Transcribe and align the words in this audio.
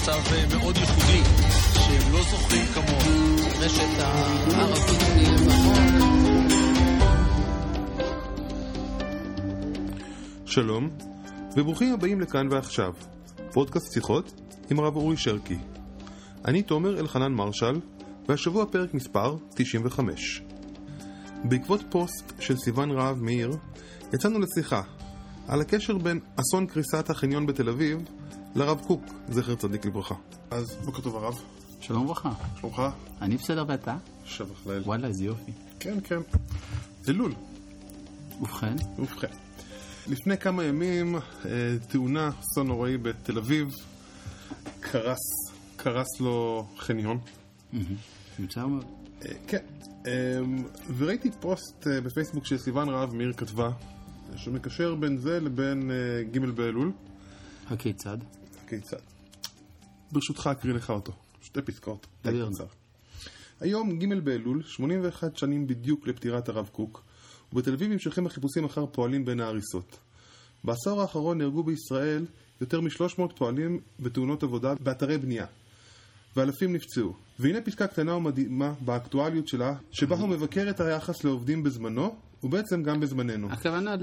מצב 0.00 0.20
אה, 0.32 0.58
מאוד 0.58 0.76
ייחודי, 0.76 1.22
שהם 1.74 2.12
לא 2.12 2.22
זוכרים 2.30 2.66
כמוהו. 2.66 3.36
רשת 3.60 3.98
ההר 3.98 4.72
הקודמי 4.72 5.24
שלום, 10.46 10.90
וברוכים 11.56 11.94
הבאים 11.94 12.20
לכאן 12.20 12.48
ועכשיו, 12.50 12.94
פודקאסט 13.52 13.92
שיחות 13.92 14.40
עם 14.70 14.78
הרב 14.78 14.96
אורי 14.96 15.16
שרקי. 15.16 15.58
אני 16.44 16.62
תומר 16.62 17.00
אלחנן 17.00 17.32
מרשל, 17.32 17.80
והשבוע 18.28 18.66
פרק 18.66 18.94
מספר 18.94 19.36
95. 19.54 20.42
בעקבות 21.44 21.80
פוסט 21.90 22.32
של 22.40 22.56
סיון 22.56 22.90
רהב 22.90 23.22
מאיר, 23.22 23.50
יצאנו 24.12 24.38
לשיחה 24.38 24.82
על 25.48 25.60
הקשר 25.60 25.98
בין 25.98 26.20
אסון 26.36 26.66
קריסת 26.66 27.10
החניון 27.10 27.46
בתל 27.46 27.68
אביב 27.68 28.19
לרב 28.54 28.80
קוק, 28.86 29.04
זכר 29.28 29.54
צדיק 29.54 29.84
לברכה. 29.84 30.14
אז 30.50 30.76
בוקר 30.84 31.02
טוב 31.02 31.16
הרב. 31.16 31.42
שלום 31.80 32.04
וברכה. 32.04 32.32
שלומך? 32.60 32.82
אני 33.20 33.36
בסדר 33.36 33.64
ואתה? 33.68 33.96
שבח 34.24 34.66
לאל. 34.66 34.82
וואלה, 34.82 35.08
איזה 35.08 35.24
יופי. 35.24 35.52
כן, 35.80 35.98
כן. 36.04 36.20
אלול. 37.08 37.32
ובכן? 38.40 38.76
ובכן. 38.98 39.28
לפני 40.06 40.38
כמה 40.38 40.64
ימים 40.64 41.16
אה, 41.16 41.20
תאונה, 41.88 42.30
אסון 42.40 42.66
נוראי 42.66 42.98
בתל 42.98 43.38
אביב, 43.38 43.68
קרס, 44.80 45.18
קרס 45.76 46.20
לו 46.20 46.66
חניון. 46.78 47.18
מצער 48.38 48.66
מאוד. 48.66 48.84
אה, 49.24 49.32
כן, 49.46 49.64
אה, 50.06 50.12
וראיתי 50.98 51.30
פוסט 51.40 51.86
בפייסבוק 51.86 52.46
שסיון 52.46 52.88
רהב 52.88 53.14
מאיר 53.14 53.32
כתבה, 53.32 53.70
שמקשר 54.36 54.94
בין 54.94 55.16
זה 55.16 55.40
לבין 55.40 55.90
ג' 56.32 56.38
באלול. 56.38 56.92
הכיצד? 57.70 58.18
כיצד? 58.68 58.96
ברשותך 60.12 60.46
אקריא 60.52 60.74
לך 60.74 60.90
אותו, 60.90 61.12
שתי 61.42 61.62
פסקאות. 61.62 62.06
די 62.24 62.30
דבר. 62.30 62.50
קצר. 62.50 62.64
היום 63.60 63.98
ג' 63.98 64.14
באלול, 64.24 64.62
81 64.62 65.36
שנים 65.36 65.66
בדיוק 65.66 66.06
לפטירת 66.06 66.48
הרב 66.48 66.68
קוק, 66.72 67.02
ובתל 67.52 67.72
אביב 67.72 67.92
נמשכים 67.92 68.26
החיפושים 68.26 68.64
אחר 68.64 68.86
פועלים 68.86 69.24
בין 69.24 69.40
ההריסות. 69.40 69.98
בעשור 70.64 71.00
האחרון 71.00 71.38
נהרגו 71.38 71.62
בישראל 71.62 72.26
יותר 72.60 72.80
מ-300 72.80 73.36
פועלים 73.36 73.80
בתאונות 74.00 74.42
עבודה 74.42 74.74
באתרי 74.80 75.18
בנייה, 75.18 75.46
ואלפים 76.36 76.72
נפצעו. 76.72 77.14
והנה 77.38 77.60
פסקה 77.60 77.86
קטנה 77.86 78.14
ומדהימה 78.14 78.72
באקטואליות 78.80 79.48
שלה, 79.48 79.74
שבה 79.90 80.16
הוא 80.16 80.28
מבקר 80.28 80.70
את 80.70 80.80
היחס 80.80 81.24
לעובדים 81.24 81.62
בזמנו, 81.62 82.16
ובעצם 82.42 82.82
גם 82.82 83.00
בזמננו. 83.00 83.52
הכוונה 83.52 83.96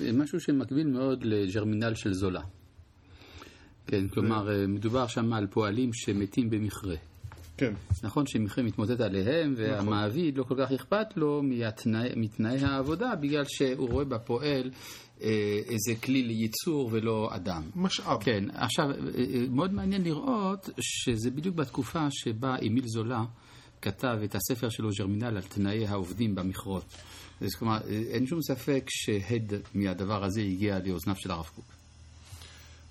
למשהו 0.00 0.40
שמקביל 0.40 0.86
מאוד 0.86 1.24
לג'רמינל 1.24 1.94
של 1.94 2.14
זולה. 2.14 2.42
כן, 3.86 4.08
כלומר, 4.08 4.50
אה, 4.50 4.66
מדובר 4.66 5.06
שם 5.06 5.32
על 5.32 5.46
פועלים 5.46 5.90
שמתים 5.92 6.50
במכרה. 6.50 6.96
כן. 7.56 7.72
נכון 8.02 8.26
שמכרה 8.26 8.64
מתמוטט 8.64 9.00
עליהם, 9.00 9.54
והמעביד 9.56 10.38
לא 10.38 10.42
כל 10.42 10.54
כך 10.58 10.72
אכפת 10.72 11.16
לו 11.16 11.42
מהתנאי, 11.42 12.08
מתנאי 12.16 12.58
העבודה, 12.58 13.14
בגלל 13.20 13.44
שהוא 13.46 13.88
רואה 13.90 14.04
בפועל 14.04 14.70
אה, 15.22 15.60
איזה 15.66 16.00
כלי 16.02 16.22
לייצור 16.22 16.88
ולא 16.92 17.28
אדם. 17.32 17.62
משאב. 17.76 18.22
כן, 18.22 18.44
עכשיו, 18.54 18.90
אה, 18.90 19.46
מאוד 19.50 19.72
מעניין 19.72 20.02
לראות 20.02 20.70
שזה 20.80 21.30
בדיוק 21.30 21.56
בתקופה 21.56 22.06
שבה 22.10 22.56
אמיל 22.66 22.84
זולה 22.86 23.24
כתב 23.82 24.18
את 24.24 24.34
הספר 24.34 24.68
שלו, 24.68 24.88
ג'רמינל, 24.98 25.36
על 25.36 25.42
תנאי 25.42 25.86
העובדים 25.86 26.34
במכרות. 26.34 26.84
אז 27.40 27.54
כלומר, 27.54 27.76
אה, 27.88 28.02
אין 28.10 28.26
שום 28.26 28.42
ספק 28.42 28.84
שהד 28.88 29.52
מהדבר 29.74 30.24
הזה 30.24 30.40
הגיע 30.40 30.78
לאוזניו 30.84 31.16
של 31.16 31.30
הרב 31.30 31.50
קוק. 31.54 31.64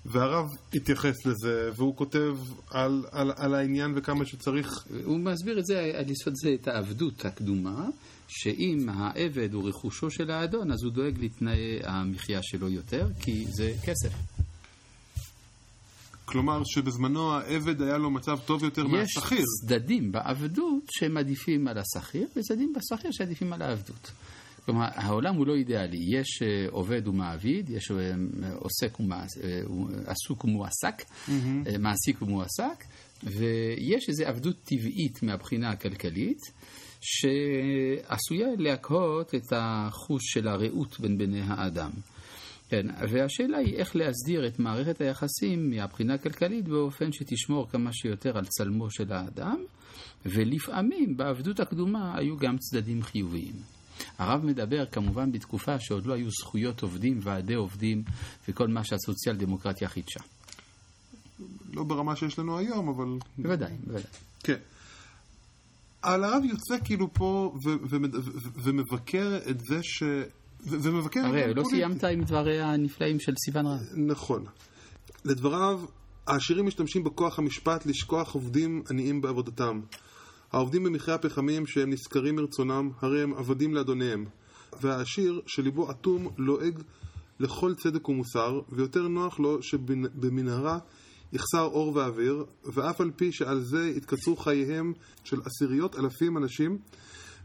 והרב 0.08 0.46
התייחס 0.74 1.26
לזה, 1.26 1.70
והוא 1.76 1.96
כותב 1.96 2.36
על, 2.70 3.04
על, 3.10 3.32
על 3.36 3.54
העניין 3.54 3.92
וכמה 3.96 4.26
שצריך... 4.26 4.86
הוא 5.04 5.18
מסביר 5.18 5.58
את 5.58 5.66
זה, 5.66 5.92
על 5.98 6.10
יסוד 6.10 6.32
זה, 6.36 6.54
את 6.60 6.68
העבדות 6.68 7.24
הקדומה, 7.24 7.88
שאם 8.28 8.88
העבד 8.88 9.54
הוא 9.54 9.68
רכושו 9.68 10.10
של 10.10 10.30
האדון, 10.30 10.72
אז 10.72 10.82
הוא 10.82 10.92
דואג 10.92 11.24
לתנאי 11.24 11.78
המחיה 11.84 12.40
שלו 12.42 12.68
יותר, 12.68 13.08
כי 13.20 13.44
זה 13.48 13.72
כסף. 13.84 14.12
כלומר 16.24 16.62
שבזמנו 16.64 17.32
העבד 17.32 17.82
היה 17.82 17.98
לו 17.98 18.10
מצב 18.10 18.38
טוב 18.46 18.64
יותר 18.64 18.82
יש 18.82 18.92
מהשכיר. 18.92 19.44
צדדים 19.66 20.12
בעבדות 20.12 20.82
שהם 20.90 21.16
עדיפים 21.16 21.68
על 21.68 21.78
השכיר, 21.78 22.28
וצדדים 22.36 22.72
בשכיר 22.76 23.10
שעדיפים 23.12 23.52
על 23.52 23.62
העבדות. 23.62 24.10
כלומר, 24.66 24.86
העולם 24.94 25.34
הוא 25.34 25.46
לא 25.46 25.54
אידיאלי. 25.54 25.98
יש 26.10 26.42
אה, 26.42 26.66
עובד 26.70 27.08
ומעביד, 27.08 27.70
יש 27.70 27.90
אה, 27.90 27.96
עוסק 28.54 29.00
ומעס- 29.00 29.38
אה, 29.44 29.60
ומועסק, 30.44 31.02
אה, 31.28 31.78
מעסיק 31.78 32.22
ומועסק, 32.22 32.84
ויש 33.24 34.08
איזו 34.08 34.24
עבדות 34.24 34.56
טבעית 34.64 35.22
מהבחינה 35.22 35.70
הכלכלית, 35.70 36.38
שעשויה 37.00 38.46
להקהות 38.58 39.34
את 39.34 39.52
החוש 39.52 40.22
של 40.24 40.48
הרעות 40.48 41.00
בין 41.00 41.18
בני 41.18 41.40
האדם. 41.44 41.90
כן, 42.68 42.86
והשאלה 43.10 43.58
היא 43.58 43.74
איך 43.76 43.96
להסדיר 43.96 44.46
את 44.46 44.58
מערכת 44.58 45.00
היחסים 45.00 45.70
מהבחינה 45.70 46.14
הכלכלית 46.14 46.68
באופן 46.68 47.12
שתשמור 47.12 47.68
כמה 47.70 47.92
שיותר 47.92 48.38
על 48.38 48.44
צלמו 48.46 48.90
של 48.90 49.12
האדם, 49.12 49.56
ולפעמים 50.26 51.16
בעבדות 51.16 51.60
הקדומה 51.60 52.18
היו 52.18 52.36
גם 52.36 52.56
צדדים 52.58 53.02
חיוביים. 53.02 53.54
הרב 54.18 54.44
מדבר 54.44 54.86
כמובן 54.86 55.32
בתקופה 55.32 55.80
שעוד 55.80 56.06
לא 56.06 56.14
היו 56.14 56.30
זכויות 56.30 56.82
עובדים, 56.82 57.18
ועדי 57.22 57.54
עובדים 57.54 58.04
וכל 58.48 58.68
מה 58.68 58.84
שהסוציאל 58.84 59.36
דמוקרטיה 59.36 59.88
חידשה. 59.88 60.20
לא 61.72 61.84
ברמה 61.84 62.16
שיש 62.16 62.38
לנו 62.38 62.58
היום, 62.58 62.88
אבל... 62.88 63.18
בוודאי, 63.38 63.72
בוודאי. 63.86 64.10
כן. 64.42 64.56
הרב 66.02 66.44
יוצא 66.44 66.84
כאילו 66.84 67.12
פה 67.12 67.54
ו- 67.64 67.70
ו- 67.90 67.96
ו- 68.14 68.48
ומבקר 68.62 69.38
את 69.50 69.60
זה 69.60 69.82
ש... 69.82 70.02
ומבקר... 70.60 71.20
הרי 71.26 71.54
לא. 71.54 71.62
סיימת 71.70 72.04
עם 72.04 72.24
דבריה 72.24 72.72
הנפלאים 72.72 73.20
של 73.20 73.32
סיון 73.44 73.66
רהב. 73.66 73.80
נכון. 73.96 74.44
לדבריו, 75.24 75.80
העשירים 76.26 76.66
משתמשים 76.66 77.04
בכוח 77.04 77.38
המשפט 77.38 77.86
לשכוח 77.86 78.34
עובדים 78.34 78.82
עניים 78.90 79.20
בעבודתם. 79.20 79.80
העובדים 80.52 80.84
במכרה 80.84 81.14
הפחמים 81.14 81.66
שהם 81.66 81.90
נשכרים 81.90 82.36
מרצונם, 82.36 82.90
הרי 83.00 83.22
הם 83.22 83.34
עבדים 83.34 83.74
לאדוניהם. 83.74 84.24
והעשיר, 84.80 85.40
שליבו 85.46 85.90
אטום, 85.90 86.28
לועג 86.38 86.82
לכל 87.40 87.74
צדק 87.74 88.08
ומוסר, 88.08 88.60
ויותר 88.68 89.08
נוח 89.08 89.40
לו 89.40 89.62
שבמנהרה 89.62 90.78
יחסר 91.32 91.62
אור 91.62 91.96
ואוויר, 91.96 92.44
ואף 92.64 93.00
על 93.00 93.10
פי 93.16 93.32
שעל 93.32 93.60
זה 93.60 93.92
יתקצרו 93.96 94.36
חייהם 94.36 94.92
של 95.24 95.40
עשיריות 95.44 95.96
אלפים 95.98 96.36
אנשים, 96.36 96.78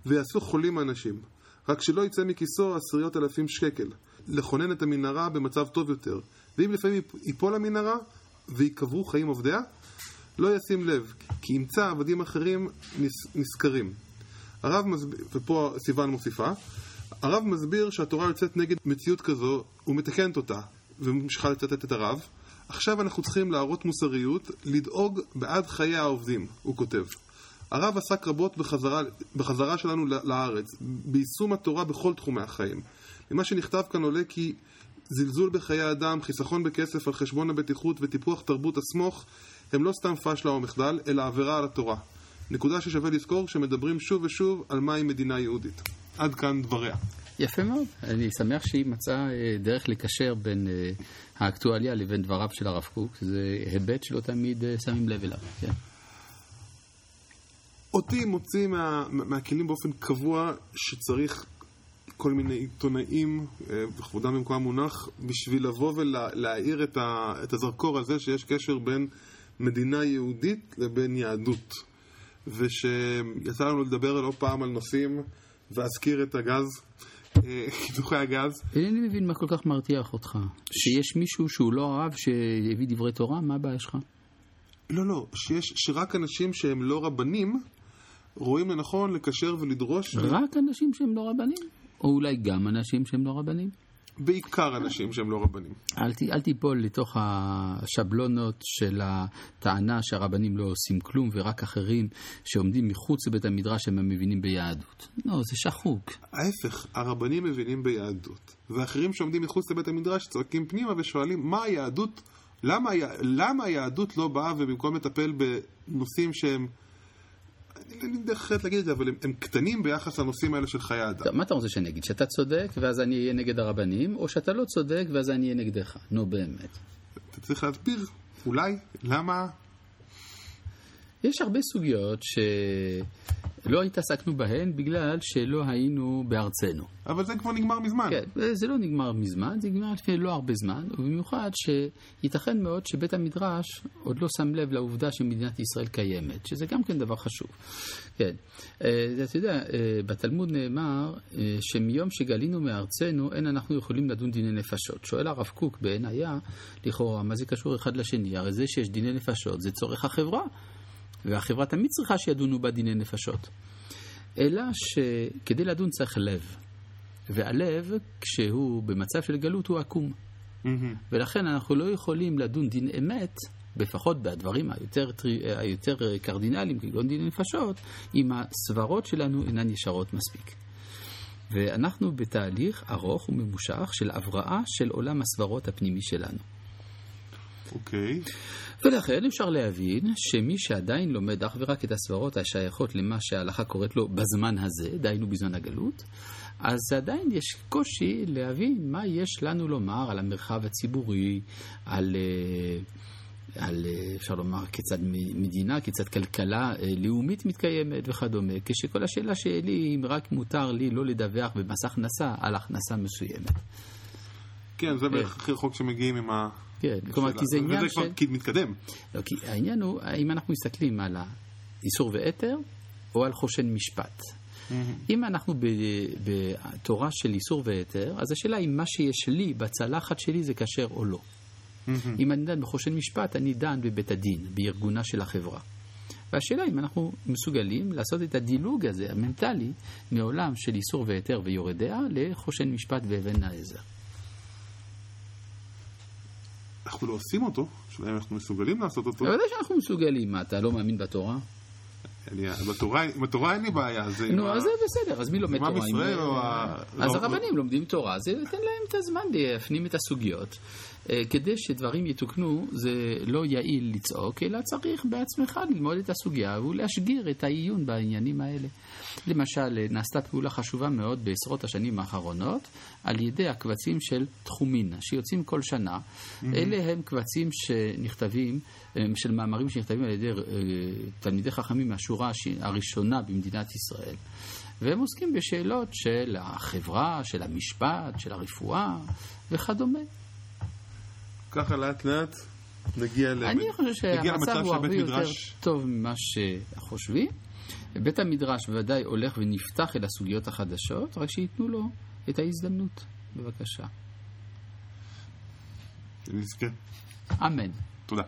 ויעשו 0.06 0.42
חולים 0.42 0.78
האנשים. 0.78 1.22
רק 1.70 1.82
שלא 1.82 2.06
יצא 2.06 2.24
מכיסו 2.24 2.76
עשיריות 2.76 3.18
אלפים 3.18 3.48
שקל, 3.48 3.88
לכונן 4.28 4.72
את 4.72 4.82
המנהרה 4.82 5.30
במצב 5.30 5.68
טוב 5.68 5.90
יותר. 5.90 6.20
ואם 6.58 6.72
לפעמים 6.72 7.02
ייפול 7.26 7.56
המנהרה 7.56 7.96
ויקברו 8.50 9.04
חיים 9.04 9.28
עובדיה, 9.28 9.60
לא 10.42 10.56
ישים 10.56 10.88
לב, 10.88 11.14
כי 11.42 11.54
ימצא 11.54 11.90
עבדים 11.90 12.22
אחרים 12.22 12.70
נשכרים. 13.36 13.94
הרב 14.64 14.88
מסביר, 14.88 15.26
ופה 15.34 15.74
סיוון 15.86 16.10
מוסיפה, 16.10 16.52
הרב 17.22 17.44
מסביר 17.44 17.90
שהתורה 17.90 18.28
יוצאת 18.28 18.58
נגד 18.58 18.76
מציאות 18.86 19.22
כזו 19.22 19.64
ומתקנת 19.88 20.38
אותה, 20.38 20.60
וממשיכה 21.00 21.50
לצטט 21.50 21.86
את 21.86 21.92
הרב. 21.92 22.22
עכשיו 22.68 23.02
אנחנו 23.02 23.24
צריכים 23.24 23.52
להראות 23.52 23.86
מוסריות, 23.86 24.52
לדאוג 24.66 25.20
בעד 25.36 25.68
חיי 25.68 25.96
העובדים, 25.96 26.48
הוא 26.64 26.78
כותב. 26.78 27.06
הרב 27.72 27.98
עסק 27.98 28.28
רבות 28.28 28.58
בחזרה, 28.58 29.02
בחזרה 29.36 29.78
שלנו 29.78 30.06
לארץ, 30.06 30.76
ביישום 30.82 31.54
התורה 31.54 31.84
בכל 31.84 32.14
תחומי 32.14 32.42
החיים. 32.42 32.82
ממה 33.32 33.44
שנכתב 33.44 33.82
כאן 33.92 34.04
עולה 34.04 34.24
כי 34.24 34.54
זלזול 35.10 35.50
בחיי 35.50 35.92
אדם, 35.92 36.22
חיסכון 36.22 36.64
בכסף 36.64 37.08
על 37.08 37.14
חשבון 37.14 37.50
הבטיחות 37.50 37.98
וטיפוח 38.02 38.42
תרבות 38.42 38.78
הסמוך 38.78 39.26
הם 39.74 39.84
לא 39.84 39.92
סתם 39.92 40.16
פשלה 40.16 40.52
או 40.52 40.60
מחדל, 40.60 41.00
אלא 41.08 41.26
עבירה 41.26 41.58
על 41.58 41.66
התורה. 41.66 41.96
נקודה 42.52 42.82
ששווה 42.82 43.10
לזכור 43.10 43.48
כשמדברים 43.48 44.00
שוב 44.00 44.24
ושוב 44.24 44.64
על 44.70 44.80
מהי 44.80 45.04
מדינה 45.04 45.40
יהודית. 45.40 45.82
עד 46.18 46.36
כאן 46.36 46.62
דבריה. 46.62 46.96
יפה 47.40 47.64
מאוד. 47.64 47.88
אני 48.04 48.30
שמח 48.38 48.66
שהיא 48.66 48.86
מצאה 48.86 49.30
אה, 49.30 49.58
דרך 49.60 49.90
לקשר 49.90 50.34
בין 50.34 50.68
אה, 50.68 50.92
האקטואליה 51.38 51.96
לבין 51.96 52.22
דבריו 52.22 52.48
של 52.52 52.68
הרב 52.68 52.84
קוק. 52.94 53.18
זה 53.22 53.58
היבט 53.66 54.04
שלא 54.04 54.20
תמיד 54.20 54.64
אה, 54.64 54.76
שמים 54.86 55.10
לב 55.10 55.24
אליו. 55.24 55.38
כן. 55.62 55.72
אותי 57.94 58.26
מוציא 58.26 58.68
מה, 58.68 59.06
מהכלים 59.10 59.68
באופן 59.68 59.92
קבוע 59.92 60.54
שצריך 60.76 61.46
כל 62.18 62.32
מיני 62.32 62.54
עיתונאים, 62.54 63.46
וכבודם 63.98 64.34
במקום 64.36 64.64
מונח, 64.64 65.10
בשביל 65.20 65.68
לבוא 65.68 65.94
ולהאיר 65.96 66.84
את, 66.84 66.98
ה, 66.98 67.34
את 67.44 67.54
הזרקור 67.54 68.00
הזה 68.00 68.20
שיש 68.20 68.44
קשר 68.44 68.78
בין 68.78 69.08
מדינה 69.62 70.06
יהודית 70.06 70.76
לבין 70.78 71.16
יהדות. 71.16 71.74
ושיצא 72.48 73.64
לנו 73.66 73.82
לדבר 73.84 74.22
לא 74.22 74.32
פעם 74.32 74.64
על 74.64 74.70
נושאים, 74.70 75.22
ואזכיר 75.72 76.24
את 76.24 76.36
הגז, 76.36 76.66
אה, 77.38 77.66
קידוחי 77.88 78.16
הגז. 78.16 78.62
אינני 78.76 79.08
מבין 79.08 79.28
מה 79.28 79.34
כל 79.34 79.46
כך 79.50 79.66
מרתיח 79.66 80.14
אותך. 80.14 80.38
שיש 80.72 81.16
מישהו 81.16 81.50
שהוא 81.50 81.74
לא 81.74 81.86
הרב 81.86 82.14
שהביא 82.16 82.88
דברי 82.88 83.12
תורה, 83.12 83.42
מה 83.42 83.56
הבעיה 83.56 83.80
שלך? 83.80 83.98
לא, 84.90 85.06
לא, 85.06 85.28
שיש, 85.36 85.74
שרק 85.76 86.16
אנשים 86.16 86.54
שהם 86.54 86.84
לא 86.84 87.06
רבנים 87.06 87.60
רואים 88.36 88.70
לנכון 88.70 89.14
לקשר 89.14 89.56
ולדרוש, 89.60 90.16
רק 90.16 90.58
אנשים 90.58 90.94
שהם 90.94 91.16
לא 91.16 91.30
רבנים? 91.30 91.70
או 92.04 92.10
אולי 92.10 92.36
גם 92.36 92.68
אנשים 92.68 93.06
שהם 93.06 93.26
לא 93.26 93.32
רבנים? 93.32 93.70
בעיקר 94.20 94.78
אנשים 94.78 95.14
שהם 95.14 95.32
לא 95.32 95.38
רבנים. 95.44 95.74
אל, 95.98 96.14
ת, 96.14 96.24
אל 96.24 96.42
תיפול 96.42 96.84
לתוך 96.84 97.18
השבלונות 97.20 98.56
של 98.64 99.02
הטענה 99.04 100.00
שהרבנים 100.02 100.58
לא 100.58 100.64
עושים 100.64 101.00
כלום 101.00 101.30
ורק 101.34 101.64
אחרים 101.64 102.08
שעומדים 102.46 102.88
מחוץ 102.88 103.28
לבית 103.28 103.46
המדרש 103.46 103.88
הם 103.88 104.10
מבינים 104.10 104.42
ביהדות. 104.42 105.08
לא, 105.26 105.34
זה 105.34 105.56
שחוק. 105.56 106.12
ההפך, 106.34 106.88
הרבנים 106.94 107.44
מבינים 107.44 107.84
ביהדות, 107.84 108.56
ואחרים 108.70 109.14
שעומדים 109.14 109.42
מחוץ 109.42 109.72
לבית 109.72 109.88
המדרש 109.88 110.28
צועקים 110.28 110.66
פנימה 110.66 110.94
ושואלים 110.98 111.50
מה 111.50 111.64
היהדות, 111.64 112.22
למה, 112.64 112.90
למה 113.22 113.64
היהדות 113.64 114.18
לא 114.18 114.28
באה 114.28 114.54
ובמקום 114.58 114.96
לטפל 114.96 115.32
בנושאים 115.32 116.34
שהם... 116.34 116.68
אין 118.02 118.12
לי 118.12 118.18
דרך 118.18 118.42
אחרת 118.42 118.64
להגיד 118.64 118.80
את 118.80 118.86
זה, 118.86 118.92
אבל 118.92 119.08
הם, 119.08 119.16
הם 119.24 119.34
קטנים 119.34 119.84
ביחס 119.84 120.20
לנושאים 120.20 120.54
האלה 120.54 120.68
של 120.68 120.80
חיי 120.80 121.10
אדם. 121.10 121.24
טוב, 121.24 121.36
מה 121.36 121.44
אתה 121.44 121.54
רוצה 121.54 121.70
שאני 121.70 121.90
אגיד? 121.90 122.04
שאתה 122.04 122.26
צודק 122.26 122.68
ואז 122.78 123.00
אני 123.00 123.16
אהיה 123.16 123.34
נגד 123.34 123.60
הרבנים, 123.60 124.16
או 124.16 124.28
שאתה 124.28 124.54
לא 124.54 124.66
צודק 124.66 125.06
ואז 125.12 125.30
אני 125.30 125.46
אהיה 125.46 125.56
נגדך? 125.56 125.98
נו 126.12 126.26
באמת. 126.26 126.78
אתה 127.32 127.42
צריך 127.42 127.64
להסביר, 127.64 128.06
אולי, 128.46 128.78
למה... 129.04 129.48
יש 131.24 131.42
הרבה 131.42 131.60
סוגיות 131.74 132.20
שלא 133.72 133.84
התעסקנו 133.84 134.38
בהן 134.38 134.76
בגלל 134.76 135.18
שלא 135.22 135.64
היינו 135.68 136.24
בארצנו. 136.28 136.84
אבל 137.06 137.26
זה 137.26 137.34
כבר 137.40 137.52
נגמר 137.52 137.80
מזמן. 137.80 138.08
כן, 138.10 138.24
זה 138.54 138.68
לא 138.68 138.78
נגמר 138.78 139.12
מזמן, 139.12 139.58
זה 139.62 139.70
נגמר 139.70 139.94
לפני 139.94 140.18
לא 140.18 140.32
הרבה 140.32 140.54
זמן, 140.56 140.88
ובמיוחד 140.92 141.52
שייתכן 141.56 142.64
מאוד 142.64 142.86
שבית 142.86 143.14
המדרש 143.14 143.66
עוד 144.04 144.20
לא 144.22 144.28
שם 144.38 144.56
לב 144.56 144.72
לעובדה 144.72 145.12
שמדינת 145.12 145.60
ישראל 145.60 145.88
קיימת, 145.88 146.46
שזה 146.46 146.66
גם 146.66 146.84
כן 146.84 146.98
דבר 146.98 147.16
חשוב. 147.16 147.48
כן, 148.18 148.36
אה, 148.84 149.24
אתה 149.24 149.38
יודע, 149.38 149.54
אה, 149.54 150.00
בתלמוד 150.06 150.52
נאמר 150.52 151.14
אה, 151.38 151.58
שמיום 151.62 152.12
שגלינו 152.12 152.62
מארצנו 152.62 153.34
אין 153.34 153.48
אנחנו 153.48 153.78
יכולים 153.78 154.10
לדון 154.10 154.32
דיני 154.32 154.52
נפשות. 154.52 155.06
שואל 155.06 155.28
הרב 155.28 155.48
קוק 155.48 155.78
בעינייה, 155.82 156.38
לכאורה, 156.86 157.24
מה 157.24 157.36
זה 157.36 157.46
קשור 157.46 157.76
אחד 157.76 157.98
לשני? 157.98 158.38
הרי 158.38 158.54
זה 158.54 158.68
שיש 158.68 158.90
דיני 158.90 159.14
נפשות 159.14 159.62
זה 159.62 159.72
צורך 159.72 160.06
החברה. 160.06 160.42
והחברה 161.26 161.66
תמיד 161.66 161.88
צריכה 161.90 162.18
שידונו 162.18 162.60
בה 162.60 162.72
דיני 162.72 162.96
נפשות. 162.96 163.50
אלא 164.38 164.64
שכדי 164.74 165.66
לדון 165.66 165.90
צריך 165.90 166.18
לב. 166.18 166.56
והלב, 167.30 167.92
כשהוא 168.22 168.84
במצב 168.84 169.22
של 169.22 169.38
גלות, 169.38 169.68
הוא 169.68 169.80
עקום. 169.80 170.12
Mm-hmm. 170.12 170.68
ולכן 171.12 171.48
אנחנו 171.48 171.76
לא 171.76 171.92
יכולים 171.92 172.40
לדון 172.40 172.70
דין 172.70 172.90
אמת, 172.98 173.36
לפחות 173.78 174.22
בדברים 174.22 174.72
היותר, 174.72 175.12
היותר 175.58 175.96
קרדינליים, 176.22 176.80
כגון 176.80 177.08
דין 177.08 177.28
נפשות, 177.28 177.76
אם 178.16 178.32
הסברות 178.32 179.06
שלנו 179.06 179.44
אינן 179.48 179.70
ישרות 179.70 180.14
מספיק. 180.14 180.56
ואנחנו 181.52 182.12
בתהליך 182.12 182.84
ארוך 182.90 183.30
וממושך 183.30 183.90
של 183.92 184.12
הבראה 184.12 184.60
של 184.66 184.90
עולם 184.90 185.22
הסברות 185.22 185.68
הפנימי 185.68 186.02
שלנו. 186.02 186.38
אוקיי. 187.72 188.22
Okay. 188.26 188.32
ולכן 188.86 189.26
אפשר 189.26 189.46
להבין 189.46 190.14
שמי 190.18 190.56
שעדיין 190.58 191.10
לומד 191.10 191.44
אך 191.44 191.56
ורק 191.60 191.86
את 191.86 191.92
הסברות 191.92 192.38
השייכות 192.38 192.96
למה 192.96 193.18
שההלכה 193.20 193.64
קוראת 193.64 193.96
לו 193.96 194.08
בזמן 194.08 194.58
הזה, 194.58 194.98
דהיינו 194.98 195.28
בזמן 195.28 195.56
הגלות, 195.56 196.04
אז 196.60 196.80
עדיין 196.96 197.32
יש 197.32 197.56
קושי 197.70 198.26
להבין 198.28 198.92
מה 198.92 199.08
יש 199.08 199.44
לנו 199.44 199.68
לומר 199.68 200.12
על 200.12 200.20
המרחב 200.20 200.66
הציבורי, 200.66 201.42
על... 201.86 202.16
אה, 202.16 202.80
על, 203.56 203.86
אה, 203.86 204.16
אפשר 204.16 204.36
לומר, 204.36 204.66
כיצד 204.66 204.98
מדינה, 205.36 205.82
כיצד 205.82 206.08
כלכלה 206.08 206.74
אה, 206.76 206.88
לאומית 206.98 207.46
מתקיימת 207.46 208.10
וכדומה, 208.10 208.54
כשכל 208.66 209.04
השאלה 209.04 209.36
שלי 209.36 209.96
אם 209.96 210.06
רק 210.06 210.32
מותר 210.32 210.72
לי 210.72 210.90
לא 210.90 211.06
לדווח 211.06 211.52
במס 211.56 211.86
הכנסה 211.86 212.36
על 212.40 212.56
הכנסה 212.56 212.96
מסוימת. 212.96 213.52
כן, 214.82 214.98
זה 214.98 215.10
בערך 215.10 215.38
הכי 215.38 215.52
רחוק 215.52 215.76
שמגיעים 215.76 216.16
עם 216.16 216.30
ה... 216.30 216.50
כן, 216.80 217.00
כלומר, 217.12 217.34
כי 217.34 217.46
זה 217.46 217.58
עניין 217.58 217.90
של... 217.90 218.02
וזה 218.02 218.10
כבר 218.16 218.28
מתקדם. 218.30 218.74
לא, 219.16 219.22
כי 219.22 219.36
העניין 219.48 219.82
הוא, 219.82 220.02
האם 220.02 220.32
אנחנו 220.32 220.54
מסתכלים 220.54 221.00
על 221.00 221.18
האיסור 221.18 222.12
והתר, 222.14 222.58
או 223.16 223.26
על 223.26 223.34
חושן 223.34 223.74
משפט. 223.74 224.22
אם 225.10 225.24
אנחנו 225.24 225.54
בתורה 226.24 227.10
של 227.12 227.34
איסור 227.34 227.64
והתר, 227.66 228.16
אז 228.18 228.32
השאלה 228.32 228.58
היא 228.58 228.70
מה 228.70 228.86
שיש 228.86 229.28
לי 229.28 229.54
בצלחת 229.54 230.20
שלי 230.20 230.44
זה 230.44 230.54
כשר 230.54 230.88
או 230.92 231.06
לא. 231.06 231.20
אם 232.20 232.32
אני 232.32 232.46
דן 232.46 232.62
בחושן 232.62 232.94
משפט, 232.94 233.36
אני 233.36 233.54
דן 233.54 233.82
בבית 233.82 234.12
הדין, 234.12 234.46
בארגונה 234.54 235.04
של 235.04 235.22
החברה. 235.22 235.60
והשאלה 236.34 236.64
אם 236.68 236.80
אנחנו 236.80 237.12
מסוגלים 237.26 237.92
לעשות 237.92 238.22
את 238.22 238.36
הדילוג 238.36 238.86
הזה, 238.86 239.12
המנטלי, 239.12 239.72
מעולם 240.12 240.54
של 240.56 240.76
איסור 240.76 241.06
והתר 241.08 241.42
ויורד 241.44 241.78
דעה 241.78 242.00
לחושן 242.10 242.72
משפט 242.72 243.04
ואבן 243.08 243.44
העזר. 243.44 243.80
אנחנו 247.02 247.14
לא 247.14 247.20
עושים 247.20 247.44
אותו, 247.44 247.68
אם 248.00 248.08
אנחנו 248.08 248.36
מסוגלים 248.36 248.82
לעשות 248.82 249.06
אותו. 249.06 249.26
בוודאי 249.26 249.46
שאנחנו 249.50 249.78
מסוגלים, 249.78 250.32
מה, 250.32 250.42
אתה 250.42 250.62
לא 250.62 250.72
מאמין 250.72 250.98
בתורה? 250.98 251.38
בתורה, 252.70 253.06
בתורה 253.22 253.54
אין 253.54 253.62
לי 253.62 253.72
בעיה. 253.72 254.06
נו, 254.34 254.52
אז 254.52 254.64
זה 254.64 254.70
בסדר, 254.86 255.22
אז 255.22 255.30
מי 255.30 255.40
לומד 255.40 255.58
תורה? 255.58 255.88
ישראל 255.88 256.20
או 256.20 256.38
ה... 256.38 256.76
אז 257.00 257.16
הרבנים 257.16 257.58
לומדים 257.58 257.86
תורה, 257.86 258.20
זה 258.20 258.32
ייתן 258.32 258.58
להם 258.58 258.84
את 258.90 258.96
הזמן 258.96 259.22
להפנים 259.34 259.86
את 259.86 259.96
הסוגיות. 259.96 260.58
אה, 261.10 261.22
כדי 261.30 261.58
שדברים 261.58 262.06
יתוקנו, 262.06 262.68
זה 262.72 263.18
לא 263.28 263.46
יעיל 263.46 263.92
לצעוק, 263.96 264.44
אלא 264.44 264.62
צריך 264.62 265.06
בעצמך 265.10 265.60
ללמוד 265.70 265.98
את 265.98 266.10
הסוגיה 266.10 266.62
ולהשגיר 266.62 267.32
את 267.32 267.44
העיון 267.44 267.86
בעניינים 267.86 268.42
האלה. 268.42 268.68
למשל, 269.28 269.88
נעשתה 269.90 270.22
פעולה 270.22 270.50
חשובה 270.50 270.90
מאוד 270.90 271.26
בעשרות 271.26 271.64
השנים 271.64 272.00
האחרונות 272.00 272.62
על 273.04 273.22
ידי 273.22 273.48
הקבצים 273.48 273.98
של 274.02 274.26
תחומין, 274.44 274.94
שיוצאים 275.02 275.44
כל 275.44 275.62
שנה. 275.62 275.98
Mm-hmm. 275.98 276.46
אלה 276.56 276.92
הם 276.92 277.02
קבצים 277.02 277.50
שנכתבים, 277.52 278.60
של 279.16 279.32
מאמרים 279.32 279.70
שנכתבים 279.70 280.04
על 280.04 280.10
ידי 280.10 280.30
אה, 280.30 280.34
תלמידי 281.20 281.52
חכמים 281.52 281.90
מהשורה 282.12 282.32
הראשונה 282.62 283.22
במדינת 283.22 283.76
ישראל. 283.76 284.16
והם 284.82 285.00
עוסקים 285.00 285.34
בשאלות 285.34 285.88
של 285.92 286.36
החברה, 286.40 287.22
של 287.24 287.44
המשפט, 287.44 288.20
של 288.20 288.34
הרפואה 288.34 288.98
וכדומה. 289.52 290.00
ככה 291.52 291.76
לאט 291.76 292.06
לאט 292.06 292.36
נגיע, 292.98 293.32
אני 293.32 293.74
חושב 293.74 293.94
שהמצב 293.94 294.62
הוא 294.64 294.74
הרבה 294.76 294.96
יותר 294.96 295.24
טוב 295.60 295.86
ממה 295.86 296.14
שחושבים. 296.16 297.28
בית 297.94 298.20
המדרש 298.20 298.68
בוודאי 298.68 299.04
הולך 299.04 299.38
ונפתח 299.38 299.96
אל 299.96 300.06
הסוגיות 300.06 300.48
החדשות, 300.48 301.18
רק 301.18 301.30
שייתנו 301.30 301.68
לו 301.68 301.90
את 302.30 302.40
ההזדמנות. 302.40 303.06
בבקשה. 303.36 303.84
נזכה. 306.28 306.68
אמן. 307.46 307.72
תודה. 308.06 308.24